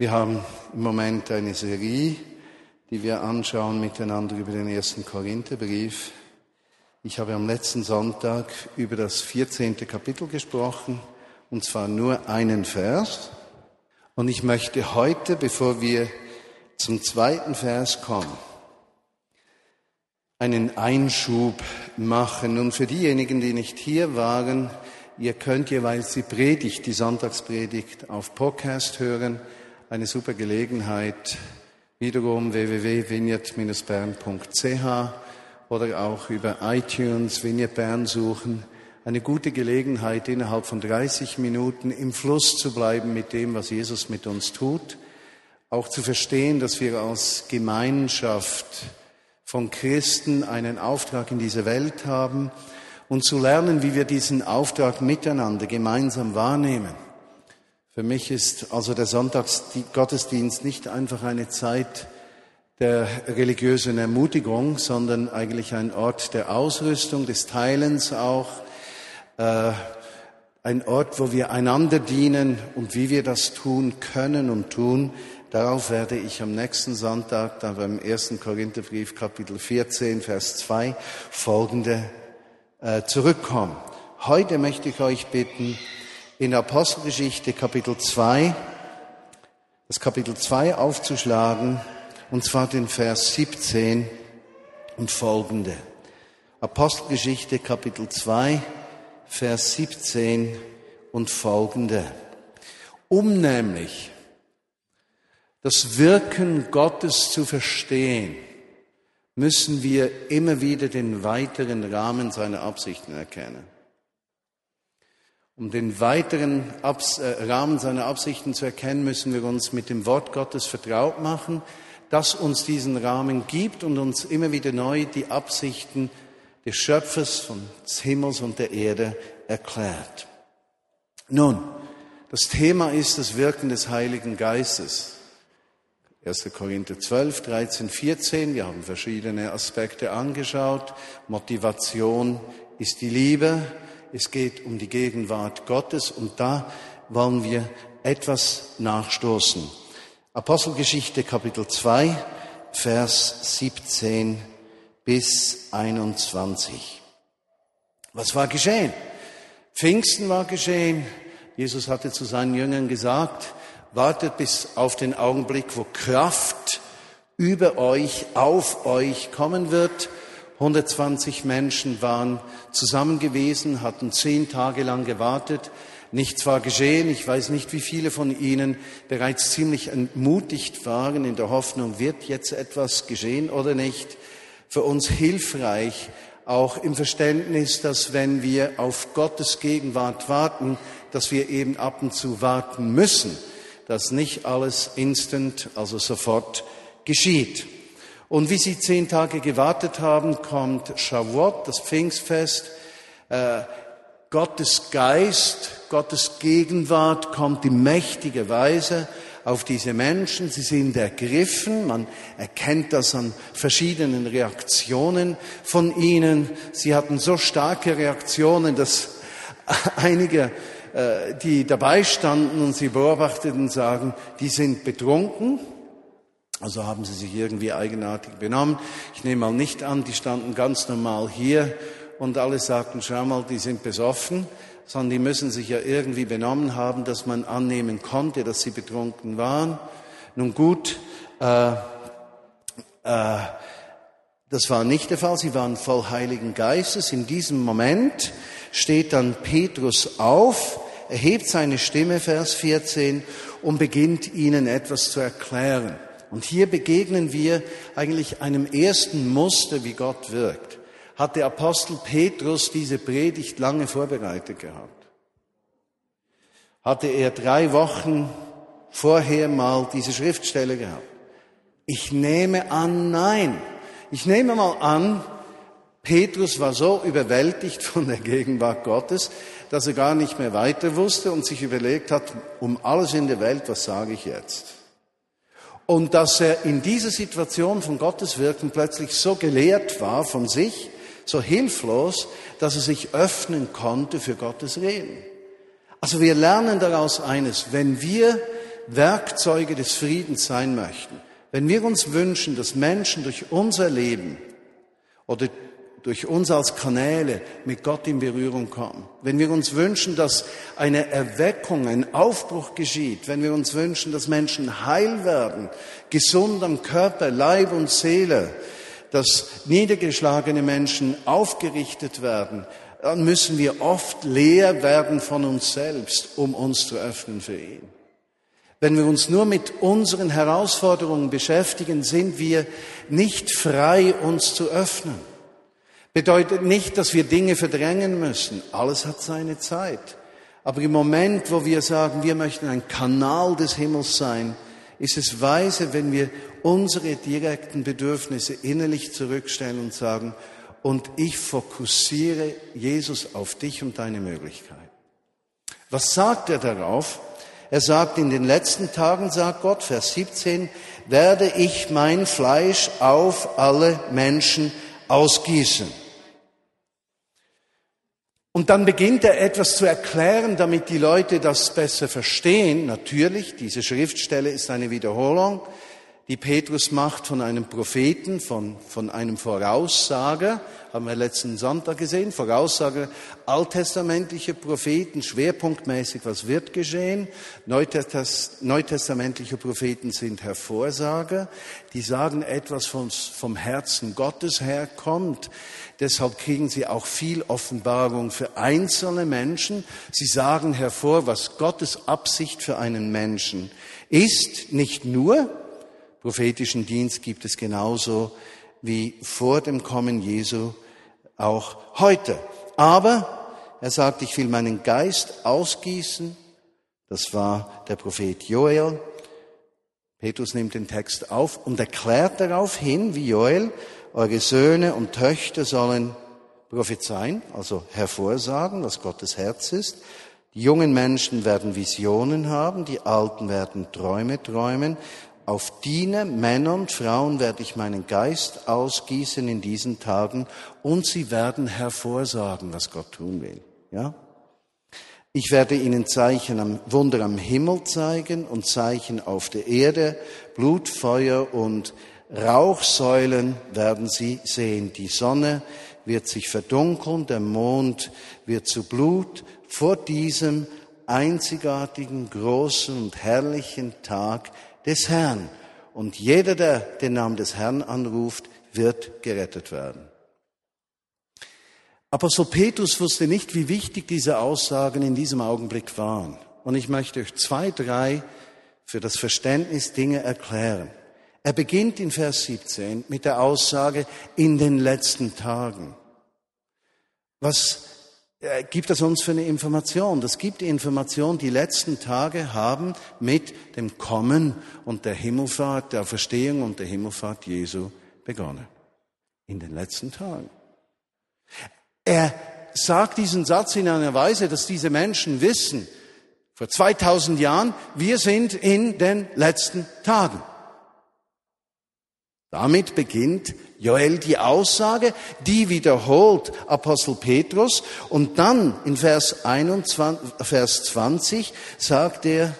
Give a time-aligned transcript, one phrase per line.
[0.00, 0.44] Wir haben
[0.74, 2.14] im Moment eine Serie,
[2.88, 6.12] die wir anschauen miteinander über den ersten Korintherbrief.
[7.02, 9.76] Ich habe am letzten Sonntag über das 14.
[9.88, 11.00] Kapitel gesprochen,
[11.50, 13.30] und zwar nur einen Vers.
[14.14, 16.08] Und ich möchte heute, bevor wir
[16.76, 18.38] zum zweiten Vers kommen,
[20.38, 21.60] einen Einschub
[21.96, 22.58] machen.
[22.58, 24.70] Und für diejenigen, die nicht hier waren,
[25.18, 29.40] ihr könnt jeweils die Predigt, die Sonntagspredigt auf Podcast hören.
[29.90, 31.38] Eine super Gelegenheit.
[31.98, 35.12] Wiederum www.vineyard-bern.ch
[35.70, 38.64] oder auch über iTunes Vineyard Bern suchen.
[39.06, 44.10] Eine gute Gelegenheit, innerhalb von 30 Minuten im Fluss zu bleiben mit dem, was Jesus
[44.10, 44.98] mit uns tut.
[45.70, 48.66] Auch zu verstehen, dass wir als Gemeinschaft
[49.42, 52.50] von Christen einen Auftrag in dieser Welt haben
[53.08, 57.07] und zu lernen, wie wir diesen Auftrag miteinander gemeinsam wahrnehmen.
[57.98, 62.06] Für mich ist also der Sonntagsgottesdienst nicht einfach eine Zeit
[62.78, 68.46] der religiösen Ermutigung, sondern eigentlich ein Ort der Ausrüstung, des Teilens auch,
[69.36, 69.72] äh,
[70.62, 75.10] ein Ort, wo wir einander dienen und wie wir das tun können und tun,
[75.50, 80.94] Darauf werde ich am nächsten Sonntag, dann beim ersten Korintherbrief, Kapitel 14, Vers 2,
[81.30, 82.04] folgende
[82.80, 83.74] äh, zurückkommen.
[84.20, 85.76] Heute möchte ich euch bitten,
[86.38, 88.54] in Apostelgeschichte Kapitel 2,
[89.88, 91.80] das Kapitel 2 aufzuschlagen,
[92.30, 94.08] und zwar den Vers 17
[94.96, 95.76] und folgende.
[96.60, 98.62] Apostelgeschichte Kapitel 2,
[99.26, 100.56] Vers 17
[101.10, 102.04] und folgende.
[103.08, 104.10] Um nämlich
[105.62, 108.36] das Wirken Gottes zu verstehen,
[109.34, 113.77] müssen wir immer wieder den weiteren Rahmen seiner Absichten erkennen.
[115.58, 120.06] Um den weiteren Abs äh, Rahmen seiner Absichten zu erkennen, müssen wir uns mit dem
[120.06, 121.62] Wort Gottes vertraut machen,
[122.10, 126.10] das uns diesen Rahmen gibt und uns immer wieder neu die Absichten
[126.64, 129.16] des Schöpfers von des Himmels und der Erde
[129.48, 130.28] erklärt.
[131.28, 131.58] Nun,
[132.30, 135.16] das Thema ist das Wirken des Heiligen Geistes.
[136.24, 136.52] 1.
[136.52, 138.54] Korinther 12, 13, 14.
[138.54, 140.94] Wir haben verschiedene Aspekte angeschaut.
[141.26, 142.38] Motivation
[142.78, 143.60] ist die Liebe.
[144.10, 146.72] Es geht um die Gegenwart Gottes und da
[147.10, 147.68] wollen wir
[148.02, 149.70] etwas nachstoßen.
[150.32, 152.16] Apostelgeschichte Kapitel 2,
[152.72, 154.40] Vers 17
[155.04, 157.02] bis 21.
[158.14, 158.94] Was war geschehen?
[159.74, 161.04] Pfingsten war geschehen.
[161.58, 163.52] Jesus hatte zu seinen Jüngern gesagt,
[163.92, 166.80] wartet bis auf den Augenblick, wo Kraft
[167.36, 170.08] über euch, auf euch kommen wird.
[170.58, 172.40] 120 Menschen waren
[172.72, 175.70] zusammen gewesen, hatten zehn Tage lang gewartet.
[176.10, 177.10] Nichts war geschehen.
[177.10, 178.76] Ich weiß nicht, wie viele von Ihnen
[179.08, 184.16] bereits ziemlich entmutigt waren in der Hoffnung, wird jetzt etwas geschehen oder nicht.
[184.68, 186.08] Für uns hilfreich,
[186.44, 190.78] auch im Verständnis, dass wenn wir auf Gottes Gegenwart warten,
[191.12, 193.36] dass wir eben ab und zu warten müssen
[193.88, 196.62] dass nicht alles instant, also sofort
[197.04, 197.66] geschieht.
[198.28, 202.70] Und wie sie zehn Tage gewartet haben, kommt Shavuot, das Pfingstfest.
[203.30, 203.60] Äh,
[204.30, 209.08] Gottes Geist, Gottes Gegenwart kommt in mächtiger Weise
[209.46, 210.50] auf diese Menschen.
[210.50, 211.86] Sie sind ergriffen.
[211.86, 212.06] Man
[212.36, 216.50] erkennt das an verschiedenen Reaktionen von ihnen.
[216.72, 219.16] Sie hatten so starke Reaktionen, dass
[219.96, 220.50] einige
[220.92, 225.60] äh, die dabei standen und sie beobachteten, sagen, die sind betrunken.
[226.60, 228.78] Also haben sie sich irgendwie eigenartig benommen.
[229.14, 231.72] Ich nehme mal nicht an, die standen ganz normal hier
[232.18, 234.46] und alle sagten, schau mal, die sind besoffen,
[234.84, 239.36] sondern die müssen sich ja irgendwie benommen haben, dass man annehmen konnte, dass sie betrunken
[239.36, 239.78] waren.
[240.34, 240.98] Nun gut,
[241.40, 241.72] äh,
[243.04, 243.38] äh,
[244.50, 245.36] das war nicht der Fall.
[245.36, 247.12] Sie waren voll Heiligen Geistes.
[247.12, 248.32] In diesem Moment
[248.72, 253.22] steht dann Petrus auf, erhebt seine Stimme, Vers 14,
[253.62, 255.98] und beginnt ihnen etwas zu erklären.
[256.30, 257.62] Und hier begegnen wir
[257.94, 260.78] eigentlich einem ersten Muster, wie Gott wirkt.
[261.16, 265.06] Hat der Apostel Petrus diese Predigt lange vorbereitet gehabt?
[266.82, 268.30] Hatte er drei Wochen
[268.90, 271.02] vorher mal diese Schriftstelle gehabt?
[271.86, 273.60] Ich nehme an, nein.
[274.10, 275.24] Ich nehme mal an,
[276.02, 279.30] Petrus war so überwältigt von der Gegenwart Gottes,
[279.70, 283.40] dass er gar nicht mehr weiter wusste und sich überlegt hat, um alles in der
[283.40, 284.77] Welt, was sage ich jetzt?
[285.90, 290.90] Und dass er in dieser Situation von Gottes Wirken plötzlich so gelehrt war von sich,
[291.24, 295.16] so hilflos, dass er sich öffnen konnte für Gottes Reden.
[295.98, 298.38] Also wir lernen daraus eines, wenn wir
[298.86, 304.36] Werkzeuge des Friedens sein möchten, wenn wir uns wünschen, dass Menschen durch unser Leben
[305.26, 305.48] oder
[306.02, 310.44] durch uns als Kanäle mit Gott in Berührung kommen, wenn wir uns wünschen, dass
[310.76, 315.68] eine Erweckung, ein Aufbruch geschieht, wenn wir uns wünschen, dass Menschen heil werden,
[316.10, 318.50] gesund am Körper, Leib und Seele,
[319.10, 322.66] dass niedergeschlagene Menschen aufgerichtet werden,
[323.02, 327.88] dann müssen wir oft leer werden von uns selbst, um uns zu öffnen für ihn.
[328.80, 332.64] Wenn wir uns nur mit unseren Herausforderungen beschäftigen, sind wir
[333.08, 335.16] nicht frei, uns zu öffnen.
[336.12, 338.62] Bedeutet nicht, dass wir Dinge verdrängen müssen.
[338.72, 340.16] Alles hat seine Zeit.
[340.64, 344.56] Aber im Moment, wo wir sagen, wir möchten ein Kanal des Himmels sein,
[344.98, 346.30] ist es weise, wenn wir
[346.62, 350.34] unsere direkten Bedürfnisse innerlich zurückstellen und sagen,
[350.82, 354.76] und ich fokussiere Jesus auf dich und deine Möglichkeit.
[355.90, 357.20] Was sagt er darauf?
[357.70, 360.68] Er sagt, in den letzten Tagen, sagt Gott, Vers 17,
[361.06, 364.72] werde ich mein Fleisch auf alle Menschen
[365.08, 365.90] ausgießen.
[368.52, 372.86] Und dann beginnt er etwas zu erklären, damit die Leute das besser verstehen.
[372.86, 375.60] Natürlich, diese Schriftstelle ist eine Wiederholung,
[376.28, 380.60] die Petrus macht von einem Propheten, von, von einem Voraussager,
[380.92, 383.08] haben wir letzten Sonntag gesehen, Voraussager,
[383.46, 387.28] alttestamentliche Propheten, schwerpunktmäßig, was wird geschehen.
[387.64, 391.48] Neutestamentliche Propheten sind Hervorsager,
[391.94, 395.48] die sagen etwas vom, vom Herzen Gottes herkommt.
[395.98, 399.82] Deshalb kriegen sie auch viel Offenbarung für einzelne Menschen.
[400.12, 403.70] Sie sagen hervor, was Gottes Absicht für einen Menschen
[404.10, 405.50] ist, nicht nur,
[406.28, 408.32] prophetischen Dienst gibt es genauso
[408.82, 410.74] wie vor dem Kommen Jesu
[411.38, 412.38] auch heute.
[412.76, 416.36] Aber er sagt, ich will meinen Geist ausgießen.
[417.08, 419.00] Das war der Prophet Joel.
[420.18, 423.72] Petrus nimmt den Text auf und erklärt darauf hin, wie Joel,
[424.12, 426.14] eure Söhne und Töchter sollen
[426.68, 429.96] prophezeien, also hervorsagen, was Gottes Herz ist.
[430.54, 434.96] Die jungen Menschen werden Visionen haben, die Alten werden Träume träumen,
[435.48, 440.46] auf Diener, Männer und Frauen werde ich meinen Geist ausgießen in diesen Tagen
[440.82, 443.62] und sie werden hervorsagen, was Gott tun will.
[443.90, 444.12] Ja?
[445.32, 450.18] Ich werde ihnen Zeichen am, Wunder am Himmel zeigen und Zeichen auf der Erde,
[450.54, 451.94] Blut, Feuer und
[452.30, 454.92] Rauchsäulen werden sie sehen.
[454.92, 455.62] Die Sonne
[456.04, 458.10] wird sich verdunkeln, der Mond
[458.44, 460.66] wird zu Blut vor diesem
[461.06, 464.50] einzigartigen, großen und herrlichen Tag
[464.86, 465.48] des Herrn.
[465.94, 470.08] Und jeder, der den Namen des Herrn anruft, wird gerettet werden.
[472.10, 476.38] Apostel Petrus wusste nicht, wie wichtig diese Aussagen in diesem Augenblick waren.
[476.64, 478.22] Und ich möchte euch zwei, drei
[478.86, 480.90] für das Verständnis Dinge erklären.
[481.42, 485.94] Er beginnt in Vers 17 mit der Aussage in den letzten Tagen.
[487.40, 487.84] Was
[488.70, 490.20] gibt das uns für eine Information?
[490.20, 494.54] Das gibt die Information, die letzten Tage haben mit dem Kommen
[494.84, 497.90] und der Himmelfahrt, der Verstehung und der Himmelfahrt Jesu
[498.24, 498.68] begonnen.
[499.46, 500.50] In den letzten Tagen.
[502.04, 502.34] Er
[502.74, 505.88] sagt diesen Satz in einer Weise, dass diese Menschen wissen,
[506.54, 510.42] vor 2000 Jahren, wir sind in den letzten Tagen.
[512.50, 515.12] Damit beginnt Joel die Aussage,
[515.46, 522.54] die wiederholt Apostel Petrus und dann in Vers 21, Vers 20 sagt er,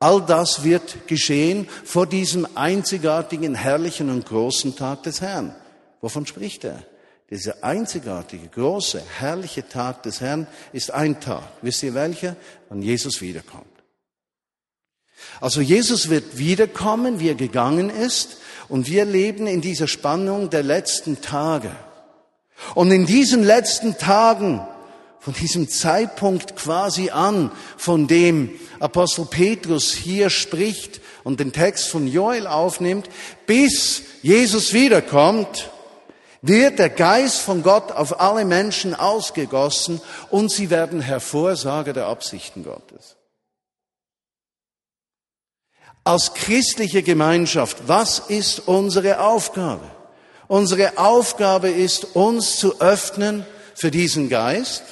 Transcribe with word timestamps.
all 0.00 0.20
das 0.22 0.64
wird 0.64 1.06
geschehen 1.06 1.68
vor 1.84 2.06
diesem 2.06 2.48
einzigartigen, 2.56 3.54
herrlichen 3.54 4.10
und 4.10 4.26
großen 4.26 4.74
Tag 4.74 5.04
des 5.04 5.20
Herrn. 5.20 5.54
Wovon 6.00 6.26
spricht 6.26 6.64
er? 6.64 6.82
Dieser 7.30 7.62
einzigartige, 7.62 8.48
große, 8.48 9.00
herrliche 9.20 9.66
Tag 9.66 10.02
des 10.02 10.20
Herrn 10.20 10.48
ist 10.72 10.90
ein 10.90 11.20
Tag. 11.20 11.44
Wisst 11.62 11.84
ihr 11.84 11.94
welcher? 11.94 12.36
Wann 12.68 12.82
Jesus 12.82 13.20
wiederkommt. 13.22 13.71
Also 15.40 15.60
Jesus 15.60 16.08
wird 16.08 16.38
wiederkommen, 16.38 17.20
wie 17.20 17.28
er 17.28 17.34
gegangen 17.34 17.90
ist. 17.90 18.38
Und 18.68 18.88
wir 18.88 19.04
leben 19.04 19.46
in 19.46 19.60
dieser 19.60 19.88
Spannung 19.88 20.50
der 20.50 20.62
letzten 20.62 21.20
Tage. 21.20 21.70
Und 22.74 22.90
in 22.90 23.06
diesen 23.06 23.42
letzten 23.42 23.98
Tagen, 23.98 24.66
von 25.20 25.34
diesem 25.34 25.68
Zeitpunkt 25.68 26.56
quasi 26.56 27.10
an, 27.10 27.50
von 27.76 28.06
dem 28.06 28.50
Apostel 28.80 29.26
Petrus 29.26 29.92
hier 29.92 30.30
spricht 30.30 31.00
und 31.22 31.38
den 31.38 31.52
Text 31.52 31.88
von 31.88 32.06
Joel 32.06 32.46
aufnimmt, 32.46 33.08
bis 33.46 34.02
Jesus 34.22 34.72
wiederkommt, 34.72 35.70
wird 36.40 36.80
der 36.80 36.90
Geist 36.90 37.38
von 37.38 37.62
Gott 37.62 37.92
auf 37.92 38.20
alle 38.20 38.44
Menschen 38.44 38.94
ausgegossen 38.94 40.00
und 40.30 40.50
sie 40.50 40.70
werden 40.70 41.00
Hervorsager 41.00 41.92
der 41.92 42.06
Absichten 42.06 42.64
Gottes. 42.64 43.16
Als 46.04 46.34
christliche 46.34 47.02
Gemeinschaft, 47.02 47.78
was 47.86 48.18
ist 48.18 48.66
unsere 48.66 49.20
Aufgabe? 49.20 49.88
Unsere 50.48 50.98
Aufgabe 50.98 51.70
ist, 51.70 52.16
uns 52.16 52.56
zu 52.56 52.80
öffnen 52.80 53.46
für 53.74 53.90
diesen 53.90 54.28
Geist, 54.28 54.82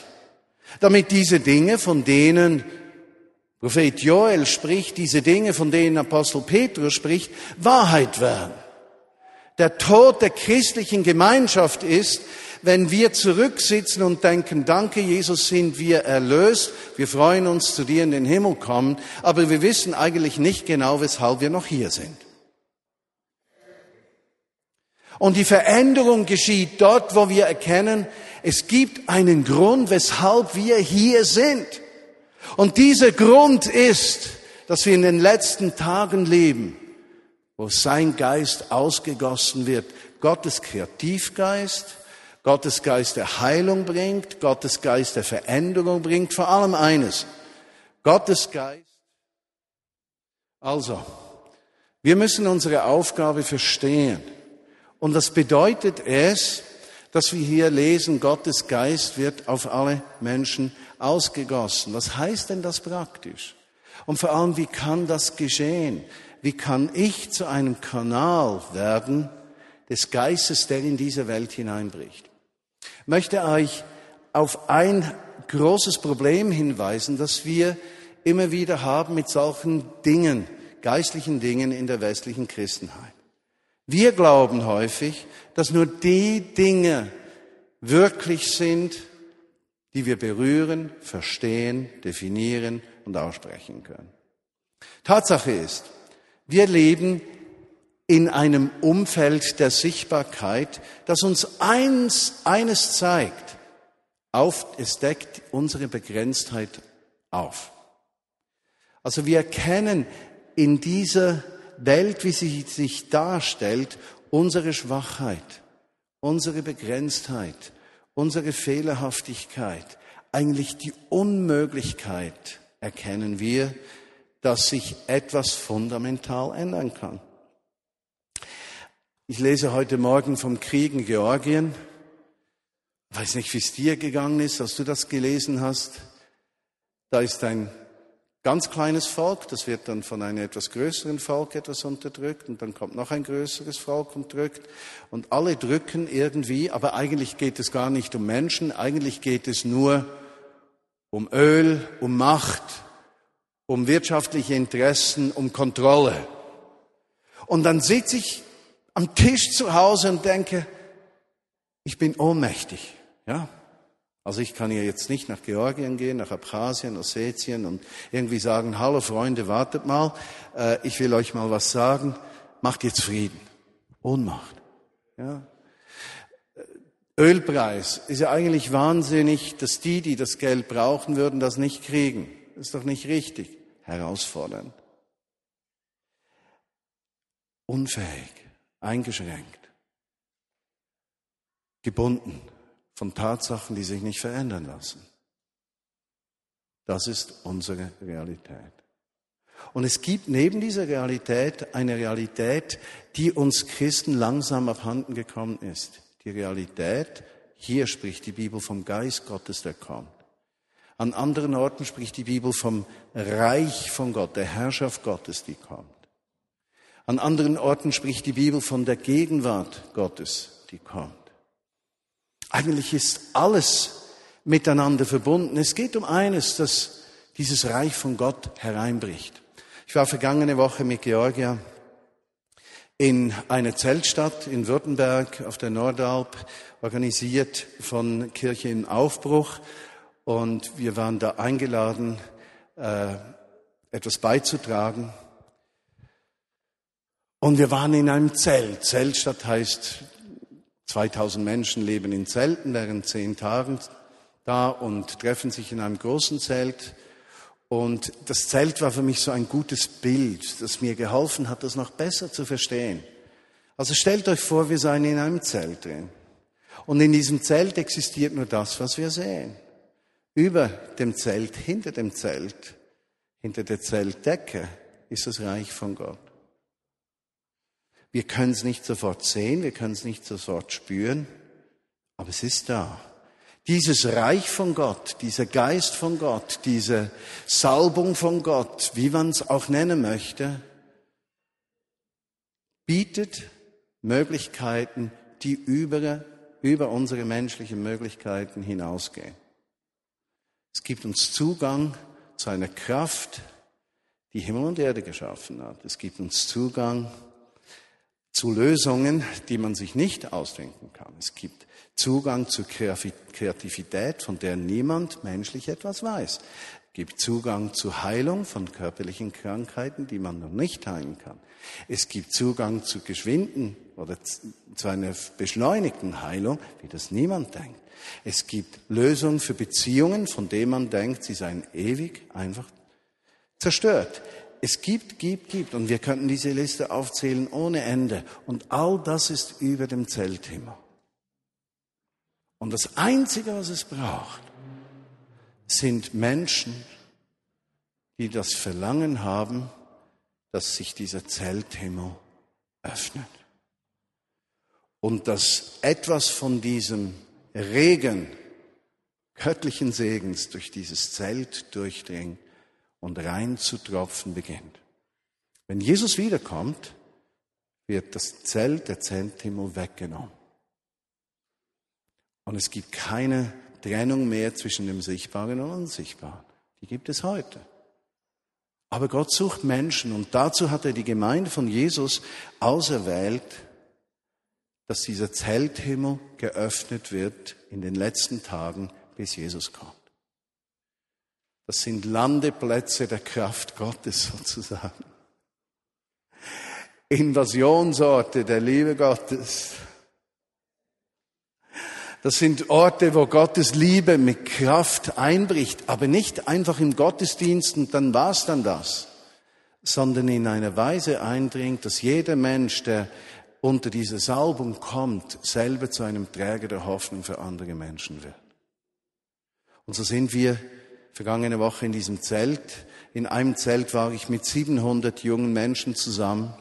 damit 0.79 1.11
diese 1.11 1.41
Dinge, 1.41 1.79
von 1.79 2.05
denen 2.05 2.65
Prophet 3.61 4.01
Joel 4.01 4.47
spricht, 4.47 4.97
diese 4.97 5.21
Dinge, 5.21 5.53
von 5.53 5.71
denen 5.71 5.99
Apostel 5.99 6.41
Petrus 6.41 6.95
spricht, 6.95 7.31
Wahrheit 7.59 8.21
werden. 8.21 8.55
Der 9.59 9.77
Tod 9.77 10.23
der 10.23 10.31
christlichen 10.31 11.03
Gemeinschaft 11.03 11.83
ist, 11.83 12.23
wenn 12.63 12.91
wir 12.91 13.13
zurücksitzen 13.13 14.03
und 14.03 14.23
denken, 14.25 14.65
danke 14.65 15.01
Jesus, 15.01 15.49
sind 15.49 15.79
wir 15.79 16.01
erlöst, 16.01 16.73
wir 16.97 17.09
freuen 17.09 17.47
uns, 17.47 17.75
zu 17.75 17.85
dir 17.85 18.03
in 18.03 18.11
den 18.11 18.25
Himmel 18.25 18.57
kommen, 18.57 18.97
aber 19.23 19.49
wir 19.49 19.63
wissen 19.63 19.95
eigentlich 19.95 20.39
nicht 20.39 20.67
genau, 20.67 21.01
weshalb 21.01 21.41
wir 21.41 21.51
noch 21.51 21.67
hier 21.67 21.91
sind. 21.91 22.17
Und 25.19 25.37
die 25.37 25.45
Veränderung 25.45 26.25
geschieht 26.25 26.81
dort, 26.81 27.15
wo 27.15 27.29
wir 27.29 27.45
erkennen, 27.45 28.07
es 28.43 28.69
gibt 28.69 29.09
einen 29.09 29.45
Grund, 29.45 29.91
weshalb 29.91 30.55
wir 30.55 30.79
hier 30.79 31.27
sind. 31.27 31.67
Und 32.57 32.79
dieser 32.79 33.13
Grund 33.13 33.67
ist, 33.67 34.31
dass 34.67 34.87
wir 34.87 34.95
in 34.95 35.03
den 35.03 35.21
letzten 35.21 35.77
Tagen 35.77 36.25
leben, 36.25 36.77
wo 37.57 37.69
sein 37.69 38.17
Geist 38.17 38.73
ausgegossen 38.73 39.67
wird. 39.67 39.85
Gottes 40.21 40.63
Kreativgeist, 40.63 41.97
Gottes 42.43 42.83
Geist 42.83 43.17
der 43.17 43.41
Heilung 43.41 43.85
bringt, 43.85 44.41
Gottes 44.41 44.81
Geist 44.81 45.17
der 45.17 45.25
Veränderung 45.25 46.03
bringt, 46.03 46.33
vor 46.33 46.49
allem 46.49 46.75
eines. 46.75 47.27
Gottes 48.03 48.51
Geist. 48.51 48.85
Also, 50.61 51.05
wir 52.03 52.17
müssen 52.17 52.47
unsere 52.47 52.85
Aufgabe 52.85 53.43
verstehen. 53.43 54.23
Und 54.99 55.13
das 55.13 55.31
bedeutet 55.31 56.01
es, 56.07 56.63
dass 57.13 57.33
wir 57.33 57.45
hier 57.45 57.71
lesen, 57.71 58.21
Gottes 58.21 58.69
Geist 58.69 59.19
wird 59.19 59.49
auf 59.49 59.73
alle 59.73 60.03
Menschen 60.21 60.73
ausgegossen. 60.99 61.93
Was 61.93 62.17
heißt 62.17 62.51
denn 62.51 62.63
das 62.63 62.81
praktisch? 62.81 63.57
Und 64.07 64.19
vor 64.19 64.33
allem, 64.33 64.57
wie 64.57 64.67
kann 64.67 65.07
das 65.07 65.37
geschehen? 65.37 66.05
Wie 66.41 66.53
kann 66.53 66.91
ich 66.95 67.31
zu 67.31 67.47
einem 67.47 67.81
Kanal 67.81 68.63
werden 68.73 69.29
des 69.91 70.11
Geistes, 70.11 70.67
der 70.69 70.79
in 70.79 70.97
diese 70.97 71.27
Welt 71.27 71.53
hineinbricht? 71.53 72.30
Möchte 73.07 73.45
euch 73.45 73.85
auf 74.33 74.69
ein 74.69 75.11
großes 75.49 75.99
Problem 75.99 76.53
hinweisen, 76.53 77.19
das 77.19 77.45
wir 77.45 77.77
immer 78.25 78.51
wieder 78.51 78.83
haben 78.83 79.15
mit 79.15 79.29
solchen 79.29 79.85
Dingen, 80.05 80.47
geistlichen 80.83 81.41
Dingen 81.41 81.73
in 81.73 81.87
der 81.87 82.01
westlichen 82.01 82.47
Christenheit. 82.47 83.13
Wir 83.87 84.13
glauben 84.13 84.67
häufig, 84.67 85.27
dass 85.55 85.71
nur 85.71 85.87
die 85.87 86.41
Dinge 86.41 87.11
wirklich 87.81 88.53
sind, 88.53 88.95
die 89.95 90.07
wir 90.07 90.19
berühren, 90.19 90.93
verstehen, 91.01 91.89
definieren 92.05 92.83
und 93.05 93.17
aussprechen 93.17 93.83
können. 93.83 94.09
Tatsache 95.03 95.51
ist, 95.51 95.85
wir 96.47 96.67
leben 96.67 97.21
in 98.11 98.29
einem 98.29 98.73
Umfeld 98.81 99.61
der 99.61 99.71
Sichtbarkeit, 99.71 100.81
das 101.07 101.23
uns 101.23 101.61
eins, 101.61 102.41
eines 102.43 102.95
zeigt. 102.95 103.57
Auf, 104.33 104.67
es 104.79 104.99
deckt 104.99 105.43
unsere 105.53 105.87
Begrenztheit 105.87 106.83
auf. 107.31 107.71
Also 109.05 109.27
wir 109.27 109.37
erkennen 109.37 110.09
in 110.57 110.81
dieser 110.81 111.45
Welt, 111.77 112.25
wie 112.25 112.33
sie 112.33 112.63
sich 112.63 113.11
darstellt, 113.11 113.97
unsere 114.31 114.73
Schwachheit, 114.73 115.63
unsere 116.19 116.63
Begrenztheit, 116.63 117.71
unsere 118.15 118.51
Fehlerhaftigkeit, 118.51 119.99
eigentlich 120.33 120.77
die 120.77 120.95
Unmöglichkeit 121.11 122.59
erkennen 122.81 123.39
wir, 123.39 123.73
dass 124.41 124.69
sich 124.69 124.97
etwas 125.07 125.53
fundamental 125.53 126.57
ändern 126.57 126.93
kann. 126.93 127.21
Ich 129.33 129.39
lese 129.39 129.73
heute 129.73 129.97
Morgen 129.97 130.37
vom 130.37 130.59
Krieg 130.59 130.93
in 130.93 131.07
Georgien. 131.07 131.73
Ich 133.13 133.17
weiß 133.17 133.37
nicht, 133.37 133.55
wie 133.55 133.59
es 133.59 133.73
dir 133.73 133.97
gegangen 133.97 134.41
ist, 134.41 134.61
als 134.61 134.75
du 134.75 134.83
das 134.83 135.09
gelesen 135.09 135.61
hast. 135.61 136.01
Da 137.11 137.21
ist 137.21 137.45
ein 137.45 137.71
ganz 138.43 138.71
kleines 138.71 139.07
Volk, 139.07 139.47
das 139.47 139.69
wird 139.69 139.87
dann 139.87 140.03
von 140.03 140.23
einem 140.23 140.39
etwas 140.39 140.71
größeren 140.71 141.21
Volk 141.21 141.55
etwas 141.55 141.85
unterdrückt 141.85 142.49
und 142.49 142.61
dann 142.61 142.75
kommt 142.75 142.97
noch 142.97 143.13
ein 143.13 143.23
größeres 143.23 143.79
Volk 143.79 144.17
und 144.17 144.33
drückt 144.33 144.69
und 145.13 145.31
alle 145.31 145.55
drücken 145.55 146.09
irgendwie, 146.11 146.73
aber 146.73 146.95
eigentlich 146.95 147.37
geht 147.37 147.61
es 147.61 147.71
gar 147.71 147.89
nicht 147.89 148.17
um 148.17 148.27
Menschen, 148.27 148.73
eigentlich 148.73 149.21
geht 149.21 149.47
es 149.47 149.65
nur 149.65 150.07
um 151.11 151.29
Öl, 151.33 151.89
um 152.01 152.17
Macht, 152.17 152.65
um 153.67 153.87
wirtschaftliche 153.87 154.55
Interessen, 154.55 155.31
um 155.31 155.53
Kontrolle. 155.53 156.17
Und 157.47 157.63
dann 157.63 157.81
sitze 157.81 158.17
ich 158.17 158.43
am 158.95 159.15
Tisch 159.15 159.51
zu 159.51 159.73
Hause 159.73 160.11
und 160.11 160.25
denke, 160.25 160.67
ich 161.85 161.99
bin 161.99 162.15
ohnmächtig, 162.17 162.95
ja? 163.27 163.49
Also 164.23 164.43
ich 164.43 164.55
kann 164.55 164.71
ja 164.71 164.83
jetzt 164.83 165.09
nicht 165.09 165.31
nach 165.31 165.43
Georgien 165.43 165.97
gehen, 165.97 166.19
nach 166.19 166.31
Abchasien, 166.31 166.99
Ossetien 166.99 167.65
und 167.65 167.83
irgendwie 168.13 168.39
sagen, 168.39 168.79
hallo 168.79 169.01
Freunde, 169.01 169.49
wartet 169.49 169.87
mal, 169.87 170.13
äh, 170.55 170.79
ich 170.87 171.01
will 171.01 171.15
euch 171.15 171.33
mal 171.33 171.51
was 171.51 171.71
sagen, 171.71 172.15
macht 172.61 172.85
jetzt 172.85 173.03
Frieden. 173.03 173.41
Ohnmacht. 174.03 174.57
Ja. 175.17 175.43
Ölpreis 177.19 177.99
ist 178.09 178.21
ja 178.21 178.31
eigentlich 178.31 178.73
wahnsinnig, 178.73 179.57
dass 179.57 179.81
die, 179.81 180.01
die 180.01 180.17
das 180.17 180.39
Geld 180.39 180.69
brauchen 180.69 181.17
würden, 181.17 181.41
das 181.41 181.57
nicht 181.57 181.83
kriegen. 181.85 182.31
Ist 182.57 182.75
doch 182.75 182.85
nicht 182.85 183.07
richtig. 183.07 183.59
Herausfordernd. 183.83 184.73
Unfähig, 187.67 188.33
eingeschränkt, 188.81 189.71
gebunden 191.83 192.41
von 192.95 193.15
Tatsachen, 193.15 193.77
die 193.77 193.85
sich 193.85 194.03
nicht 194.03 194.21
verändern 194.21 194.67
lassen. 194.67 195.01
Das 196.87 197.07
ist 197.07 197.45
unsere 197.45 197.93
Realität. 198.03 198.73
Und 199.73 199.85
es 199.85 200.01
gibt 200.01 200.29
neben 200.29 200.61
dieser 200.61 200.89
Realität 200.89 201.75
eine 201.75 201.97
Realität, 201.97 202.79
die 203.17 203.31
uns 203.31 203.67
Christen 203.67 204.15
langsam 204.15 204.69
abhanden 204.69 205.15
gekommen 205.15 205.59
ist. 205.59 206.01
Die 206.25 206.31
Realität, 206.31 207.23
hier 207.57 207.87
spricht 207.87 208.27
die 208.27 208.33
Bibel 208.33 208.61
vom 208.61 208.85
Geist 208.85 209.27
Gottes, 209.27 209.63
der 209.63 209.75
kommt. 209.75 210.09
An 210.97 211.15
anderen 211.15 211.55
Orten 211.55 211.85
spricht 211.85 212.17
die 212.17 212.25
Bibel 212.25 212.53
vom 212.53 212.85
Reich 213.15 213.91
von 213.91 214.13
Gott, 214.13 214.37
der 214.37 214.45
Herrschaft 214.45 215.03
Gottes, 215.03 215.45
die 215.45 215.55
kommt. 215.55 216.00
An 217.07 217.19
anderen 217.19 217.59
Orten 217.59 217.93
spricht 217.93 218.27
die 218.27 218.33
Bibel 218.33 218.61
von 218.61 218.85
der 218.85 218.97
Gegenwart 218.97 219.83
Gottes, 219.95 220.65
die 220.71 220.79
kommt. 220.79 221.15
Eigentlich 222.51 222.93
ist 222.95 223.21
alles 223.33 224.03
miteinander 224.45 225.05
verbunden. 225.05 225.57
Es 225.57 225.75
geht 225.75 225.97
um 225.97 226.05
eines, 226.05 226.57
dass 226.57 227.03
dieses 227.37 227.69
Reich 227.69 227.95
von 227.95 228.17
Gott 228.17 228.51
hereinbricht. 228.59 229.41
Ich 229.87 229.95
war 229.95 230.07
vergangene 230.07 230.57
Woche 230.57 230.85
mit 230.85 231.03
Georgia 231.03 231.59
in 233.01 233.33
einer 233.49 233.75
Zeltstadt 233.75 234.47
in 234.47 234.67
Württemberg 234.67 235.41
auf 235.47 235.57
der 235.57 235.71
Nordalp, 235.71 236.37
organisiert 236.83 237.67
von 237.81 238.31
Kirche 238.35 238.69
im 238.69 238.87
Aufbruch. 238.87 239.59
Und 240.25 240.77
wir 240.77 240.97
waren 240.97 241.19
da 241.19 241.31
eingeladen, 241.31 242.19
äh, 242.77 243.15
etwas 243.91 244.19
beizutragen. 244.19 245.15
Und 247.41 247.57
wir 247.57 247.71
waren 247.71 247.95
in 247.95 248.11
einem 248.11 248.35
Zelt. 248.35 248.85
Zeltstadt 248.85 249.47
heißt 249.47 250.05
2000 250.87 251.43
Menschen 251.43 251.85
leben 251.85 252.13
in 252.13 252.27
Zelten 252.27 252.75
während 252.75 253.07
zehn 253.07 253.35
Tagen 253.35 253.79
da 254.45 254.69
und 254.69 255.21
treffen 255.21 255.51
sich 255.51 255.73
in 255.73 255.81
einem 255.81 255.99
großen 255.99 256.39
Zelt. 256.39 256.95
Und 257.69 258.13
das 258.27 258.49
Zelt 258.49 258.83
war 258.83 258.91
für 258.91 259.03
mich 259.03 259.21
so 259.21 259.31
ein 259.31 259.49
gutes 259.49 259.89
Bild, 259.89 260.61
das 260.61 260.83
mir 260.83 260.95
geholfen 260.97 261.49
hat, 261.49 261.63
das 261.63 261.77
noch 261.77 261.91
besser 261.91 262.31
zu 262.31 262.45
verstehen. 262.45 263.03
Also 263.79 263.95
stellt 263.95 264.29
euch 264.29 264.41
vor, 264.41 264.69
wir 264.69 264.79
seien 264.79 265.05
in 265.05 265.19
einem 265.19 265.41
Zelt 265.41 265.87
drin. 265.87 266.11
Und 266.85 267.01
in 267.01 267.13
diesem 267.13 267.43
Zelt 267.43 267.79
existiert 267.79 268.35
nur 268.35 268.47
das, 268.47 268.81
was 268.81 268.99
wir 268.99 269.11
sehen. 269.11 269.57
Über 270.35 270.69
dem 270.69 271.17
Zelt, 271.17 271.57
hinter 271.57 271.93
dem 271.93 272.15
Zelt, 272.15 272.75
hinter 273.41 273.65
der 273.65 273.81
Zeltdecke 273.81 274.69
ist 275.09 275.27
das 275.27 275.41
Reich 275.41 275.73
von 275.73 275.95
Gott. 275.95 276.30
Wir 278.13 278.25
können 278.25 278.53
es 278.53 278.65
nicht 278.65 278.85
sofort 278.85 279.25
sehen, 279.25 279.63
wir 279.63 279.71
können 279.71 279.93
es 279.93 280.05
nicht 280.05 280.25
sofort 280.25 280.73
spüren, 280.73 281.27
aber 282.17 282.31
es 282.31 282.43
ist 282.43 282.69
da. 282.69 283.01
Dieses 283.67 284.07
Reich 284.07 284.49
von 284.51 284.75
Gott, 284.75 285.17
dieser 285.21 285.47
Geist 285.47 285.95
von 285.95 286.19
Gott, 286.19 286.61
diese 286.65 287.11
Salbung 287.47 288.15
von 288.15 288.43
Gott, 288.43 288.93
wie 288.95 289.11
man 289.11 289.29
es 289.29 289.49
auch 289.49 289.69
nennen 289.69 290.01
möchte, 290.01 290.61
bietet 292.87 293.43
Möglichkeiten, 294.03 295.13
die 295.43 295.53
über, 295.53 296.25
über 296.63 296.89
unsere 296.89 297.25
menschlichen 297.25 297.83
Möglichkeiten 297.83 298.63
hinausgehen. 298.63 299.35
Es 300.75 300.83
gibt 300.83 301.05
uns 301.05 301.33
Zugang 301.33 301.97
zu 302.37 302.51
einer 302.51 302.69
Kraft, 302.69 303.43
die 304.33 304.41
Himmel 304.41 304.65
und 304.65 304.79
Erde 304.79 305.03
geschaffen 305.03 305.63
hat. 305.63 305.85
Es 305.85 305.99
gibt 305.99 306.19
uns 306.19 306.49
Zugang 306.49 307.11
zu 308.33 308.53
Lösungen, 308.53 309.25
die 309.49 309.59
man 309.59 309.75
sich 309.75 309.95
nicht 309.95 310.33
ausdenken 310.33 310.93
kann. 310.93 311.13
Es 311.19 311.35
gibt 311.35 311.67
Zugang 311.97 312.49
zu 312.49 312.65
Kreativität, 312.65 314.23
von 314.23 314.39
der 314.39 314.57
niemand 314.57 315.23
menschlich 315.25 315.69
etwas 315.69 316.03
weiß. 316.03 316.39
Es 316.39 316.93
gibt 316.95 317.21
Zugang 317.21 317.75
zu 317.75 318.03
Heilung 318.03 318.45
von 318.45 318.73
körperlichen 318.73 319.33
Krankheiten, 319.33 320.07
die 320.07 320.19
man 320.19 320.41
noch 320.41 320.51
nicht 320.51 320.87
heilen 320.87 321.19
kann. 321.19 321.39
Es 321.89 322.09
gibt 322.09 322.33
Zugang 322.33 322.85
zu 322.85 323.01
geschwinden 323.01 323.77
oder 323.97 324.17
zu 324.75 324.89
einer 324.89 325.15
beschleunigten 325.37 326.23
Heilung, 326.23 326.59
wie 326.81 326.89
das 326.89 327.11
niemand 327.11 327.55
denkt. 327.55 327.81
Es 328.25 328.47
gibt 328.47 328.81
Lösungen 328.89 329.41
für 329.41 329.55
Beziehungen, 329.55 330.27
von 330.27 330.49
denen 330.49 330.71
man 330.71 330.91
denkt, 330.91 331.23
sie 331.23 331.35
seien 331.35 331.67
ewig 331.75 332.23
einfach 332.33 332.67
zerstört. 333.59 334.23
Es 334.63 334.81
gibt, 334.83 335.19
gibt, 335.19 335.49
gibt. 335.49 335.75
Und 335.75 335.89
wir 335.89 335.99
könnten 335.99 336.29
diese 336.29 336.51
Liste 336.51 336.91
aufzählen 336.91 337.49
ohne 337.49 337.83
Ende. 337.83 338.25
Und 338.47 338.71
all 338.71 339.01
das 339.03 339.31
ist 339.31 339.61
über 339.61 339.87
dem 339.87 340.07
Zeltthema. 340.07 340.79
Und 342.59 342.73
das 342.73 342.97
Einzige, 342.99 343.55
was 343.55 343.71
es 343.71 343.85
braucht, 343.85 344.43
sind 345.67 346.13
Menschen, 346.13 346.85
die 348.19 348.29
das 348.29 348.53
Verlangen 348.53 349.25
haben, 349.25 349.71
dass 350.53 350.77
sich 350.77 350.95
dieser 350.95 351.27
Zelthimmel 351.27 352.15
öffnet. 352.83 353.25
Und 355.01 355.27
dass 355.29 355.79
etwas 355.81 356.29
von 356.29 356.61
diesem 356.61 357.15
Regen 357.55 358.27
göttlichen 359.35 359.93
Segens 359.93 360.51
durch 360.51 360.71
dieses 360.71 361.13
Zelt 361.13 361.75
durchdringt 361.75 362.39
und 363.01 363.19
rein 363.19 363.57
zu 363.57 363.79
tropfen 363.79 364.35
beginnt. 364.35 364.79
Wenn 365.67 365.81
Jesus 365.81 366.19
wiederkommt, 366.19 366.95
wird 367.87 368.15
das 368.15 368.45
Zelt, 368.45 368.89
der 368.89 369.01
Zelthimmel 369.01 369.75
weggenommen. 369.75 370.31
Und 372.45 372.57
es 372.57 372.71
gibt 372.71 372.93
keine 372.93 373.53
Trennung 373.83 374.29
mehr 374.29 374.55
zwischen 374.55 374.87
dem 374.87 375.03
Sichtbaren 375.03 375.61
und 375.61 375.71
Unsichtbaren. 375.71 376.45
Die 376.81 376.87
gibt 376.87 377.09
es 377.09 377.23
heute. 377.23 377.61
Aber 378.91 379.09
Gott 379.09 379.33
sucht 379.33 379.63
Menschen 379.63 380.13
und 380.13 380.35
dazu 380.35 380.71
hat 380.71 380.85
er 380.85 380.93
die 380.93 381.05
Gemeinde 381.05 381.51
von 381.51 381.69
Jesus 381.69 382.23
auserwählt, 382.59 383.63
dass 384.89 385.03
dieser 385.03 385.33
Zelthimmel 385.33 386.19
geöffnet 386.39 387.13
wird 387.13 387.55
in 387.71 387.81
den 387.81 387.95
letzten 387.95 388.43
Tagen, 388.43 388.91
bis 389.17 389.37
Jesus 389.37 389.73
kommt. 389.73 390.00
Das 391.71 391.83
sind 391.83 392.05
Landeplätze 392.05 393.07
der 393.07 393.21
Kraft 393.21 393.77
Gottes 393.77 394.25
sozusagen. 394.25 395.05
Invasionsorte 397.09 398.45
der 398.45 398.61
Liebe 398.61 398.97
Gottes. 398.97 399.75
Das 402.25 402.41
sind 402.41 402.71
Orte, 402.71 403.15
wo 403.15 403.29
Gottes 403.29 403.77
Liebe 403.77 404.19
mit 404.19 404.47
Kraft 404.47 405.17
einbricht, 405.17 405.89
aber 405.89 406.09
nicht 406.09 406.49
einfach 406.49 406.81
im 406.81 406.97
Gottesdienst 406.97 407.77
und 407.77 407.95
dann 407.95 408.13
war's 408.13 408.47
dann 408.47 408.65
das, 408.65 409.07
sondern 409.85 410.27
in 410.27 410.49
einer 410.49 410.77
Weise 410.77 411.23
eindringt, 411.23 411.85
dass 411.85 412.03
jeder 412.03 412.35
Mensch, 412.35 412.83
der 412.83 413.07
unter 413.61 413.91
diese 413.91 414.19
Salbung 414.19 414.81
kommt, 414.81 415.39
selber 415.47 415.89
zu 415.89 416.03
einem 416.03 416.33
Träger 416.33 416.67
der 416.67 416.85
Hoffnung 416.85 417.23
für 417.23 417.39
andere 417.39 417.77
Menschen 417.77 418.25
wird. 418.25 418.35
Und 419.87 419.95
so 419.95 420.03
sind 420.03 420.35
wir 420.35 420.59
vergangene 421.13 421.59
Woche 421.59 421.87
in 421.87 421.93
diesem 421.93 422.23
Zelt. 422.23 422.87
In 423.13 423.27
einem 423.27 423.57
Zelt 423.57 423.95
war 423.95 424.13
ich 424.13 424.29
mit 424.29 424.45
700 424.45 425.23
jungen 425.25 425.53
Menschen 425.53 425.95
zusammen. 425.95 426.55